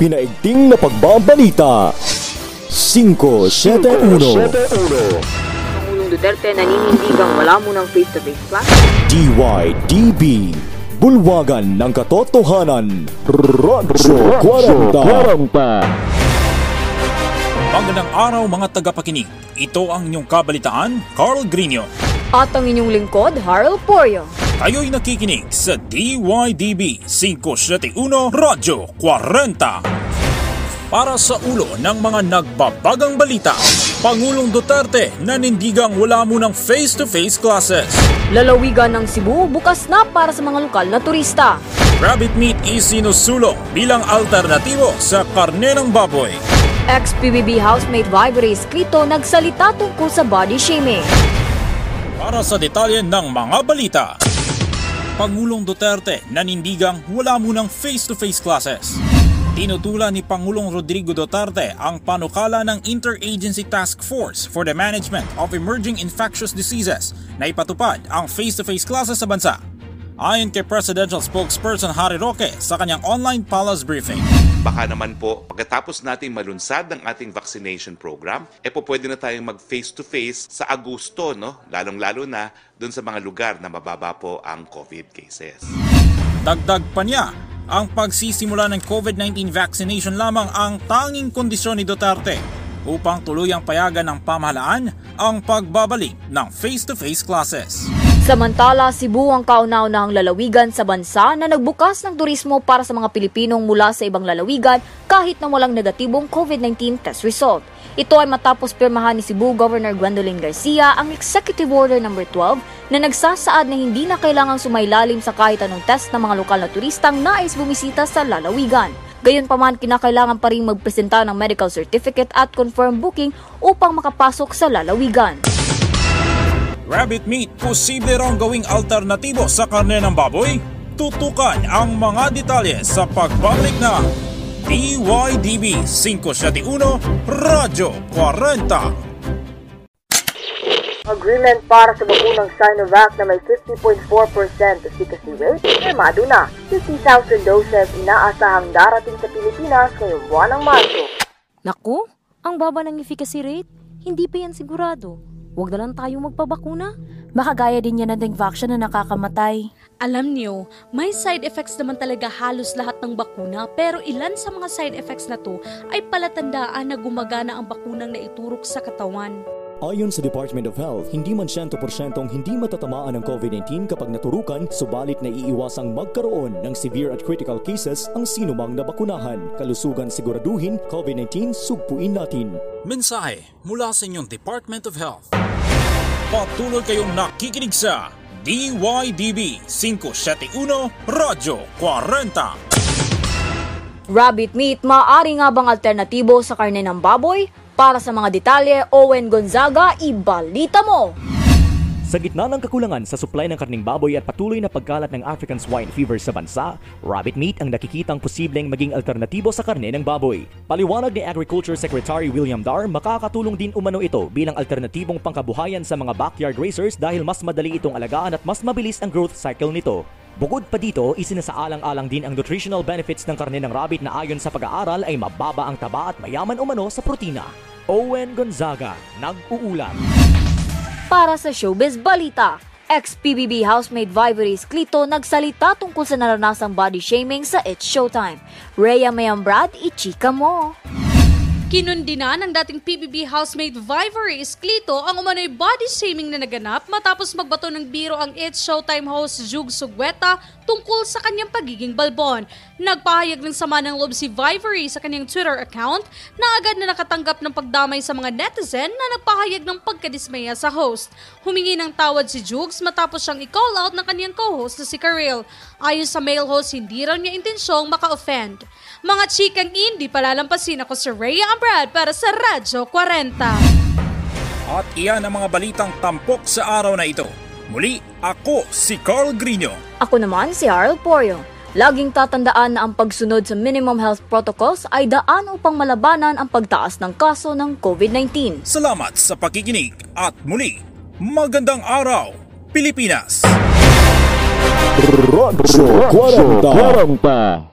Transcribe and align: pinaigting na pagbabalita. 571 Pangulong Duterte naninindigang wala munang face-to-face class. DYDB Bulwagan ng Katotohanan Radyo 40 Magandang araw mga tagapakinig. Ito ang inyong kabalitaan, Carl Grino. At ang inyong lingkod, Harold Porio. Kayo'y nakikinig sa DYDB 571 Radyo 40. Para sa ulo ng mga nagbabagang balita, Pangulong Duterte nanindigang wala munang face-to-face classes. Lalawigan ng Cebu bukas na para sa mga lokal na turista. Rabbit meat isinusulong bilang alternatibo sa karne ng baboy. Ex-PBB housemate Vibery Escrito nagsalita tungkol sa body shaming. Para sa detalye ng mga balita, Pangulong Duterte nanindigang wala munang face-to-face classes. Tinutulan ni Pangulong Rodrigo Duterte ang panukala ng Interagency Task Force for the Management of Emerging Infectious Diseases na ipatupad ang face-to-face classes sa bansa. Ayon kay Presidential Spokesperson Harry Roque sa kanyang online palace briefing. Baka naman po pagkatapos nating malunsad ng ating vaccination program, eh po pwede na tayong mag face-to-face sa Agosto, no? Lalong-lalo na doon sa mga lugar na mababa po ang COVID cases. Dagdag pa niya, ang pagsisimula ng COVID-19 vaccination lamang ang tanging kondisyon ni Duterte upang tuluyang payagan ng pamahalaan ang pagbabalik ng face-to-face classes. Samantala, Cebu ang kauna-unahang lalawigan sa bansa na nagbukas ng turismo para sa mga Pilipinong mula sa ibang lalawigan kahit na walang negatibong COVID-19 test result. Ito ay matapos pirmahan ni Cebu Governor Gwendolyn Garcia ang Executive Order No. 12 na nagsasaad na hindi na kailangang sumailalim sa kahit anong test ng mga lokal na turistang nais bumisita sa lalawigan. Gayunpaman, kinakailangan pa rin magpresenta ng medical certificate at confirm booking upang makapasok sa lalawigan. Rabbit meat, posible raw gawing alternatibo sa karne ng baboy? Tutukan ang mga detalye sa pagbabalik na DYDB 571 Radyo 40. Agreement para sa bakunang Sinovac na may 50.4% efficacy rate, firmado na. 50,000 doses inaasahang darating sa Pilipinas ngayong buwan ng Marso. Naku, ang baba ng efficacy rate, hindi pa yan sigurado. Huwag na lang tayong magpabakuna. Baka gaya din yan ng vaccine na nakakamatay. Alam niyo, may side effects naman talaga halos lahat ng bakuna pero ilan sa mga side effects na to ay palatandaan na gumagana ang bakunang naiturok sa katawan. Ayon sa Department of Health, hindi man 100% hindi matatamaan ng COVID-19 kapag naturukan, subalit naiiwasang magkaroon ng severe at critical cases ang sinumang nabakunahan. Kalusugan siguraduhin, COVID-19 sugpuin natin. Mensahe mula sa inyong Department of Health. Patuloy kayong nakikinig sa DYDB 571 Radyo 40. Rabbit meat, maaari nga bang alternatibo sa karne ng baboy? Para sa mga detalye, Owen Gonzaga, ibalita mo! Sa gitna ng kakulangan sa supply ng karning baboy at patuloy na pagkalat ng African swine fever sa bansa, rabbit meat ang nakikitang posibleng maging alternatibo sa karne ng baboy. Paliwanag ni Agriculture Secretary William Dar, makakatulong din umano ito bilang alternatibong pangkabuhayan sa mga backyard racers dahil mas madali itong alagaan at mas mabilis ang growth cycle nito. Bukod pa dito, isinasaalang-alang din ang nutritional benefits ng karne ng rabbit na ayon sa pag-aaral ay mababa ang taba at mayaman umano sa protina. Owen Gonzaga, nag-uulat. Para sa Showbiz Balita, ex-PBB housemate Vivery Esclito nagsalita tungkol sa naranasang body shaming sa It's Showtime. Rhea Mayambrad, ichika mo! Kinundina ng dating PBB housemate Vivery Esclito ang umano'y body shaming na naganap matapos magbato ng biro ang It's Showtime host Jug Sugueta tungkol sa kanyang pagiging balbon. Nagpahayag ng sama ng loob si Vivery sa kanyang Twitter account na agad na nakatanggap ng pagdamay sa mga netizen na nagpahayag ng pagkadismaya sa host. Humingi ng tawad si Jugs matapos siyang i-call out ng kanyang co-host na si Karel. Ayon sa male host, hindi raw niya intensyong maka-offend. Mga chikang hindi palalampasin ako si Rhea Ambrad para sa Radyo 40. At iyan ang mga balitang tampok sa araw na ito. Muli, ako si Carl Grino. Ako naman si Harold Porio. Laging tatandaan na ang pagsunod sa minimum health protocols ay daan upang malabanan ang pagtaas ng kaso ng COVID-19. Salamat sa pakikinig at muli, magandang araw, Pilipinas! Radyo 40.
pinaigting 0.00 0.72
na 0.72 0.80
pagbabalita. 0.80 1.92
571 2.72 3.84
Pangulong 3.84 4.48
Duterte 6.08 6.56
naninindigang 6.56 7.36
wala 7.36 7.60
munang 7.60 7.84
face-to-face 7.92 8.40
class. 8.48 8.64
DYDB 9.12 10.56
Bulwagan 10.96 11.76
ng 11.76 11.92
Katotohanan 11.92 13.04
Radyo 13.28 14.40
40 14.40 14.96
Magandang 17.70 18.10
araw 18.10 18.42
mga 18.50 18.66
tagapakinig. 18.80 19.28
Ito 19.54 19.94
ang 19.94 20.10
inyong 20.10 20.26
kabalitaan, 20.26 20.98
Carl 21.14 21.46
Grino. 21.46 21.86
At 22.34 22.50
ang 22.56 22.66
inyong 22.66 22.90
lingkod, 22.90 23.38
Harold 23.46 23.78
Porio. 23.86 24.26
Kayo'y 24.60 24.92
nakikinig 24.92 25.48
sa 25.48 25.80
DYDB 25.80 27.00
571 27.08 27.96
Radyo 28.28 28.92
40. 29.00 30.92
Para 30.92 31.16
sa 31.16 31.40
ulo 31.48 31.80
ng 31.80 31.96
mga 31.96 32.20
nagbabagang 32.28 33.16
balita, 33.16 33.56
Pangulong 34.04 34.52
Duterte 34.52 35.16
nanindigang 35.24 35.96
wala 35.96 36.28
munang 36.28 36.52
face-to-face 36.52 37.40
classes. 37.40 37.88
Lalawigan 38.36 39.00
ng 39.00 39.08
Cebu 39.08 39.48
bukas 39.48 39.88
na 39.88 40.04
para 40.04 40.28
sa 40.28 40.44
mga 40.44 40.68
lokal 40.68 40.92
na 40.92 41.00
turista. 41.00 41.56
Rabbit 41.96 42.36
meat 42.36 42.60
isinusulong 42.68 43.56
bilang 43.72 44.04
alternatibo 44.04 44.92
sa 45.00 45.24
karne 45.32 45.72
ng 45.72 45.88
baboy. 45.88 46.36
Ex-PBB 46.84 47.56
housemate 47.56 48.12
Vibery 48.12 48.52
Escrito 48.52 49.08
nagsalita 49.08 49.72
tungkol 49.80 50.12
sa 50.12 50.20
body 50.20 50.60
shaming. 50.60 51.00
Para 52.20 52.44
sa 52.44 52.60
detalye 52.60 53.00
ng 53.00 53.26
mga 53.32 53.58
balita, 53.64 54.20
Pangulong 55.20 55.68
Duterte 55.68 56.24
nanindigang 56.32 57.04
wala 57.12 57.36
munang 57.36 57.68
face-to-face 57.68 58.40
classes. 58.40 58.96
Tinutulan 59.52 60.16
ni 60.16 60.24
Pangulong 60.24 60.72
Rodrigo 60.72 61.12
Duterte 61.12 61.76
ang 61.76 62.00
panukala 62.00 62.64
ng 62.64 62.80
Interagency 62.88 63.68
Task 63.68 64.00
Force 64.00 64.48
for 64.48 64.64
the 64.64 64.72
Management 64.72 65.28
of 65.36 65.52
Emerging 65.52 66.00
Infectious 66.00 66.56
Diseases 66.56 67.12
na 67.36 67.52
ipatupad 67.52 68.00
ang 68.08 68.32
face-to-face 68.32 68.88
classes 68.88 69.20
sa 69.20 69.28
bansa. 69.28 69.60
Ayon 70.16 70.48
kay 70.48 70.64
Presidential 70.64 71.20
Spokesperson 71.20 71.92
Harry 71.92 72.16
Roque 72.16 72.56
sa 72.56 72.80
kanyang 72.80 73.04
online 73.04 73.44
palace 73.44 73.84
briefing. 73.84 74.24
Baka 74.60 74.84
naman 74.84 75.16
po 75.16 75.48
pagkatapos 75.48 76.04
nating 76.04 76.36
malunsad 76.36 76.84
ng 76.92 77.00
ating 77.08 77.32
vaccination 77.32 77.96
program, 77.96 78.44
eh 78.60 78.68
po 78.68 78.84
pwede 78.84 79.08
na 79.08 79.16
tayong 79.16 79.56
mag 79.56 79.58
face-to-face 79.58 80.52
sa 80.52 80.68
Agosto, 80.68 81.32
no? 81.32 81.64
Lalong-lalo 81.72 82.28
na 82.28 82.52
doon 82.76 82.92
sa 82.92 83.00
mga 83.00 83.18
lugar 83.24 83.56
na 83.56 83.72
mababa 83.72 84.12
po 84.20 84.44
ang 84.44 84.68
COVID 84.68 85.16
cases. 85.16 85.64
Dagdag 86.44 86.84
pa 86.92 87.02
niya, 87.04 87.32
ang 87.68 87.88
pagsisimula 87.92 88.68
ng 88.72 88.82
COVID-19 88.84 89.48
vaccination 89.48 90.16
lamang 90.16 90.48
ang 90.52 90.76
tanging 90.84 91.32
kondisyon 91.32 91.80
ni 91.80 91.84
Duterte 91.88 92.36
upang 92.84 93.20
tuluyang 93.20 93.64
payagan 93.64 94.08
ng 94.08 94.18
pamahalaan 94.24 94.92
ang 95.20 95.44
pagbabalik 95.44 96.16
ng 96.32 96.48
face-to-face 96.48 97.24
classes. 97.24 97.99
Samantala, 98.30 98.94
Cebu 98.94 99.26
ang 99.34 99.42
kauna-unahang 99.42 100.14
lalawigan 100.14 100.70
sa 100.70 100.86
bansa 100.86 101.34
na 101.34 101.50
nagbukas 101.50 102.06
ng 102.06 102.14
turismo 102.14 102.62
para 102.62 102.86
sa 102.86 102.94
mga 102.94 103.10
Pilipinong 103.10 103.66
mula 103.66 103.90
sa 103.90 104.06
ibang 104.06 104.22
lalawigan 104.22 104.78
kahit 105.10 105.42
na 105.42 105.50
walang 105.50 105.74
negatibong 105.74 106.30
COVID-19 106.30 107.02
test 107.02 107.26
result. 107.26 107.66
Ito 107.98 108.22
ay 108.22 108.30
matapos 108.30 108.70
pirmahan 108.70 109.18
ni 109.18 109.26
Cebu 109.26 109.58
Governor 109.58 109.98
Gwendolyn 109.98 110.38
Garcia 110.38 110.94
ang 110.94 111.10
Executive 111.10 111.66
Order 111.74 111.98
No. 111.98 112.14
12 112.14 112.94
na 112.94 113.02
nagsasaad 113.02 113.66
na 113.66 113.74
hindi 113.74 114.06
na 114.06 114.14
kailangang 114.14 114.62
sumailalim 114.62 115.18
sa 115.18 115.34
kahit 115.34 115.66
anong 115.66 115.82
test 115.82 116.14
ng 116.14 116.22
mga 116.22 116.38
lokal 116.38 116.62
na 116.62 116.70
turistang 116.70 117.18
nais 117.26 117.58
bumisita 117.58 118.06
sa 118.06 118.22
lalawigan. 118.22 118.94
Gayunpaman, 119.26 119.74
kinakailangan 119.74 120.38
pa 120.38 120.54
rin 120.54 120.62
magpresenta 120.62 121.26
ng 121.26 121.34
medical 121.34 121.66
certificate 121.66 122.30
at 122.38 122.54
confirm 122.54 123.02
booking 123.02 123.34
upang 123.58 123.90
makapasok 123.98 124.54
sa 124.54 124.70
lalawigan. 124.70 125.59
Rabbit 126.90 127.22
meat, 127.22 127.54
posible 127.54 128.18
raw 128.18 128.34
gawing 128.34 128.66
alternatibo 128.66 129.46
sa 129.46 129.70
karne 129.70 130.02
ng 130.02 130.10
baboy? 130.10 130.58
Tutukan 130.98 131.62
ang 131.70 131.94
mga 131.94 132.34
detalye 132.34 132.82
sa 132.82 133.06
pagbabalik 133.06 133.78
na 133.78 134.02
DYDB 134.66 135.86
571 135.86 136.98
Radyo 137.30 137.94
40. 138.10 141.06
Agreement 141.06 141.62
para 141.70 141.94
sa 141.94 142.02
bakunang 142.02 142.50
Sinovac 142.58 143.14
na 143.22 143.22
may 143.22 143.38
50.4% 143.38 144.90
efficacy 144.90 145.30
rate, 145.38 145.62
firmado 145.62 146.26
na. 146.26 146.50
50,000 146.74 147.06
doses 147.46 147.86
inaasahang 148.02 148.66
darating 148.74 149.14
sa 149.22 149.30
Pilipinas 149.30 149.94
ngayong 150.02 150.26
buwan 150.26 150.58
ng 150.58 150.62
Marso. 150.66 151.06
Naku, 151.62 152.02
ang 152.42 152.58
baba 152.58 152.82
ng 152.82 152.98
efficacy 152.98 153.46
rate, 153.46 153.70
hindi 154.02 154.26
pa 154.26 154.42
yan 154.42 154.58
sigurado. 154.58 155.29
Huwag 155.58 155.74
na 155.74 155.78
lang 155.82 155.92
tayong 155.98 156.30
magpabakuna. 156.30 156.94
Baka 157.30 157.54
gaya 157.54 157.78
din 157.78 158.02
yan 158.02 158.14
ng 158.14 158.34
vaccine 158.34 158.74
na 158.74 158.86
nakakamatay. 158.86 159.70
Alam 160.02 160.34
niyo, 160.34 160.66
may 160.90 161.12
side 161.14 161.44
effects 161.46 161.76
naman 161.78 162.00
talaga 162.00 162.26
halos 162.26 162.74
lahat 162.74 162.98
ng 163.04 163.14
bakuna 163.14 163.68
pero 163.76 164.00
ilan 164.02 164.34
sa 164.34 164.50
mga 164.50 164.66
side 164.66 164.96
effects 164.96 165.28
na 165.28 165.36
to 165.36 165.60
ay 165.94 166.02
palatandaan 166.08 166.90
na 166.90 166.96
gumagana 166.96 167.54
ang 167.54 167.68
bakunang 167.68 168.16
naiturok 168.16 168.64
sa 168.64 168.80
katawan. 168.80 169.44
Ayon 169.80 170.12
sa 170.12 170.20
Department 170.20 170.68
of 170.68 170.76
Health, 170.76 171.08
hindi 171.08 171.32
man 171.32 171.48
100% 171.48 171.72
hindi 172.12 172.52
matatamaan 172.52 173.16
ng 173.16 173.24
COVID-19 173.24 173.88
kapag 173.88 174.12
naturukan, 174.12 174.68
subalit 174.68 175.16
naiiwasang 175.24 175.96
magkaroon 175.96 176.52
ng 176.60 176.76
severe 176.76 177.16
at 177.16 177.24
critical 177.24 177.56
cases 177.56 178.12
ang 178.12 178.28
sinumang 178.28 178.76
nabakunahan. 178.76 179.40
Kalusugan 179.56 180.12
siguraduhin, 180.12 180.76
COVID-19 180.92 181.56
sugpuin 181.56 182.12
natin. 182.12 182.60
Mensahe 182.84 183.40
mula 183.64 183.96
sa 183.96 184.04
inyong 184.04 184.28
Department 184.28 184.84
of 184.84 185.00
Health. 185.00 185.32
Patuloy 186.28 186.84
kayong 186.84 187.16
nakikinig 187.16 187.72
sa 187.72 188.12
DYDB 188.44 189.64
571 189.64 190.92
Radyo 191.08 191.56
40. 191.80 194.12
Rabbit 194.12 194.52
meat, 194.52 194.84
maaari 194.84 195.40
nga 195.40 195.48
bang 195.48 195.72
alternatibo 195.72 196.44
sa 196.44 196.52
karne 196.52 196.84
ng 196.84 197.00
baboy? 197.00 197.48
Para 197.80 197.96
sa 197.96 198.12
mga 198.12 198.28
detalye, 198.28 198.84
Owen 198.92 199.32
Gonzaga, 199.32 199.96
ibalita 200.04 200.84
mo! 200.84 201.16
Sa 202.04 202.20
gitna 202.20 202.44
ng 202.44 202.60
kakulangan 202.60 203.08
sa 203.08 203.16
supply 203.16 203.48
ng 203.48 203.56
karning 203.56 203.80
baboy 203.80 204.20
at 204.20 204.28
patuloy 204.28 204.60
na 204.60 204.68
pagkalat 204.68 205.08
ng 205.08 205.24
African 205.24 205.56
swine 205.56 205.88
fever 205.88 206.20
sa 206.20 206.28
bansa, 206.28 206.76
rabbit 207.00 207.40
meat 207.40 207.56
ang 207.64 207.72
nakikitang 207.72 208.20
posibleng 208.20 208.68
maging 208.68 208.92
alternatibo 208.92 209.48
sa 209.48 209.64
karne 209.64 209.88
ng 209.96 210.04
baboy. 210.04 210.44
Paliwanag 210.68 211.16
ni 211.16 211.24
Agriculture 211.24 211.72
Secretary 211.72 212.28
William 212.28 212.60
Dar, 212.60 212.84
makakatulong 212.84 213.56
din 213.56 213.72
umano 213.72 214.04
ito 214.04 214.28
bilang 214.28 214.60
alternatibong 214.60 215.16
pangkabuhayan 215.16 215.80
sa 215.80 215.96
mga 215.96 216.12
backyard 216.12 216.60
racers 216.60 217.00
dahil 217.00 217.24
mas 217.24 217.40
madali 217.40 217.80
itong 217.80 217.96
alagaan 217.96 218.36
at 218.36 218.44
mas 218.44 218.60
mabilis 218.60 219.00
ang 219.00 219.08
growth 219.08 219.32
cycle 219.32 219.72
nito. 219.72 220.04
Bukod 220.36 220.68
pa 220.68 220.76
dito, 220.76 221.16
isinasaalang-alang 221.16 222.12
din 222.12 222.28
ang 222.28 222.36
nutritional 222.36 222.84
benefits 222.84 223.24
ng 223.24 223.40
karne 223.40 223.56
ng 223.64 223.72
rabbit 223.72 224.04
na 224.04 224.20
ayon 224.20 224.36
sa 224.36 224.52
pag-aaral 224.52 225.00
ay 225.08 225.16
mababa 225.16 225.64
ang 225.64 225.80
taba 225.80 226.12
at 226.12 226.20
mayaman 226.20 226.60
umano 226.60 226.92
sa 226.92 227.00
protina. 227.00 227.69
Owen 227.90 228.38
Gonzaga, 228.38 228.94
nag-uulat. 229.18 229.90
Para 231.10 231.34
sa 231.34 231.50
Showbiz 231.50 231.98
Balita, 231.98 232.62
ex-PBB 232.86 233.66
housemate 233.66 234.14
Vivery 234.14 234.54
Esclito 234.54 235.10
nagsalita 235.10 235.74
tungkol 235.74 236.06
sa 236.06 236.14
naranasang 236.14 236.70
body 236.70 237.02
shaming 237.02 237.42
sa 237.42 237.58
It's 237.66 237.82
Showtime. 237.82 238.38
Rhea 238.78 239.10
Mayambrad, 239.10 239.74
ichika 239.74 240.30
mo! 240.30 240.78
Kinundina 241.70 242.34
ng 242.34 242.50
dating 242.50 242.82
PBB 242.82 243.30
housemate 243.30 243.78
Vivery 243.78 244.42
Esclito 244.42 245.06
ang 245.06 245.22
umano'y 245.22 245.46
body 245.46 245.86
shaming 245.86 246.26
na 246.26 246.42
naganap 246.42 246.90
matapos 246.90 247.30
magbato 247.30 247.70
ng 247.70 247.86
biro 247.86 248.18
ang 248.18 248.34
It's 248.34 248.58
Showtime 248.58 249.06
host 249.06 249.46
Jug 249.46 249.70
Sugueta 249.70 250.42
tungkol 250.66 251.06
sa 251.06 251.22
kanyang 251.22 251.46
pagiging 251.46 251.94
balbon. 251.94 252.42
Nagpahayag 252.74 253.38
ng 253.38 253.54
sama 253.54 253.78
ng 253.86 253.94
loob 253.94 254.10
si 254.10 254.26
Vivery 254.26 254.90
sa 254.90 254.98
kanyang 254.98 255.30
Twitter 255.30 255.62
account 255.62 256.02
na 256.34 256.46
agad 256.58 256.74
na 256.74 256.90
nakatanggap 256.90 257.38
ng 257.38 257.54
pagdamay 257.54 258.02
sa 258.02 258.18
mga 258.18 258.34
netizen 258.34 258.90
na 258.90 259.06
nagpahayag 259.14 259.62
ng 259.62 259.78
pagkadismaya 259.86 260.58
sa 260.58 260.74
host. 260.74 261.14
Humingi 261.46 261.78
ng 261.78 261.94
tawad 261.94 262.26
si 262.26 262.42
Jugs 262.42 262.82
matapos 262.82 263.22
siyang 263.22 263.46
i-call 263.46 263.78
out 263.78 263.94
ng 263.94 264.02
kanyang 264.02 264.34
co-host 264.34 264.82
na 264.82 264.86
si 264.90 264.98
Karel. 264.98 265.46
Ayon 265.78 266.10
sa 266.10 266.18
male 266.18 266.42
host, 266.50 266.74
hindi 266.74 267.06
raw 267.06 267.14
niya 267.14 267.30
intensyong 267.30 267.86
maka-offend. 267.86 268.66
Mga 269.06 269.24
chikang 269.30 269.70
hindi 269.70 270.10
palalampasin 270.10 270.82
ako 270.82 270.98
si 270.98 271.14
Rhea 271.14 271.59
Ambrad 271.60 271.92
para 271.92 272.16
sa 272.16 272.32
Radyo 272.32 272.88
40. 272.88 273.36
At 274.72 274.88
iyan 274.96 275.20
ang 275.28 275.36
mga 275.36 275.52
balitang 275.52 275.92
tampok 276.00 276.48
sa 276.48 276.80
araw 276.80 276.96
na 276.96 277.04
ito. 277.04 277.28
Muli, 277.68 278.00
ako 278.24 278.64
si 278.72 278.96
Carl 278.96 279.36
Grino. 279.36 279.68
Ako 280.00 280.24
naman 280.24 280.56
si 280.56 280.72
Harold 280.72 281.04
Porio. 281.04 281.36
Laging 281.76 282.16
tatandaan 282.16 282.80
na 282.80 282.88
ang 282.88 282.96
pagsunod 282.96 283.44
sa 283.44 283.52
minimum 283.52 284.00
health 284.00 284.24
protocols 284.32 284.88
ay 284.88 285.04
daan 285.04 285.52
upang 285.52 285.76
malabanan 285.76 286.40
ang 286.40 286.48
pagtaas 286.48 286.96
ng 286.96 287.12
kaso 287.12 287.52
ng 287.52 287.76
COVID-19. 287.76 288.64
Salamat 288.64 289.20
sa 289.20 289.36
pakikinig 289.36 289.92
at 290.16 290.32
muli, 290.48 290.80
magandang 291.20 291.84
araw, 291.84 292.32
Pilipinas! 292.72 293.44
Radyo 295.28 296.08
40. 296.08 297.68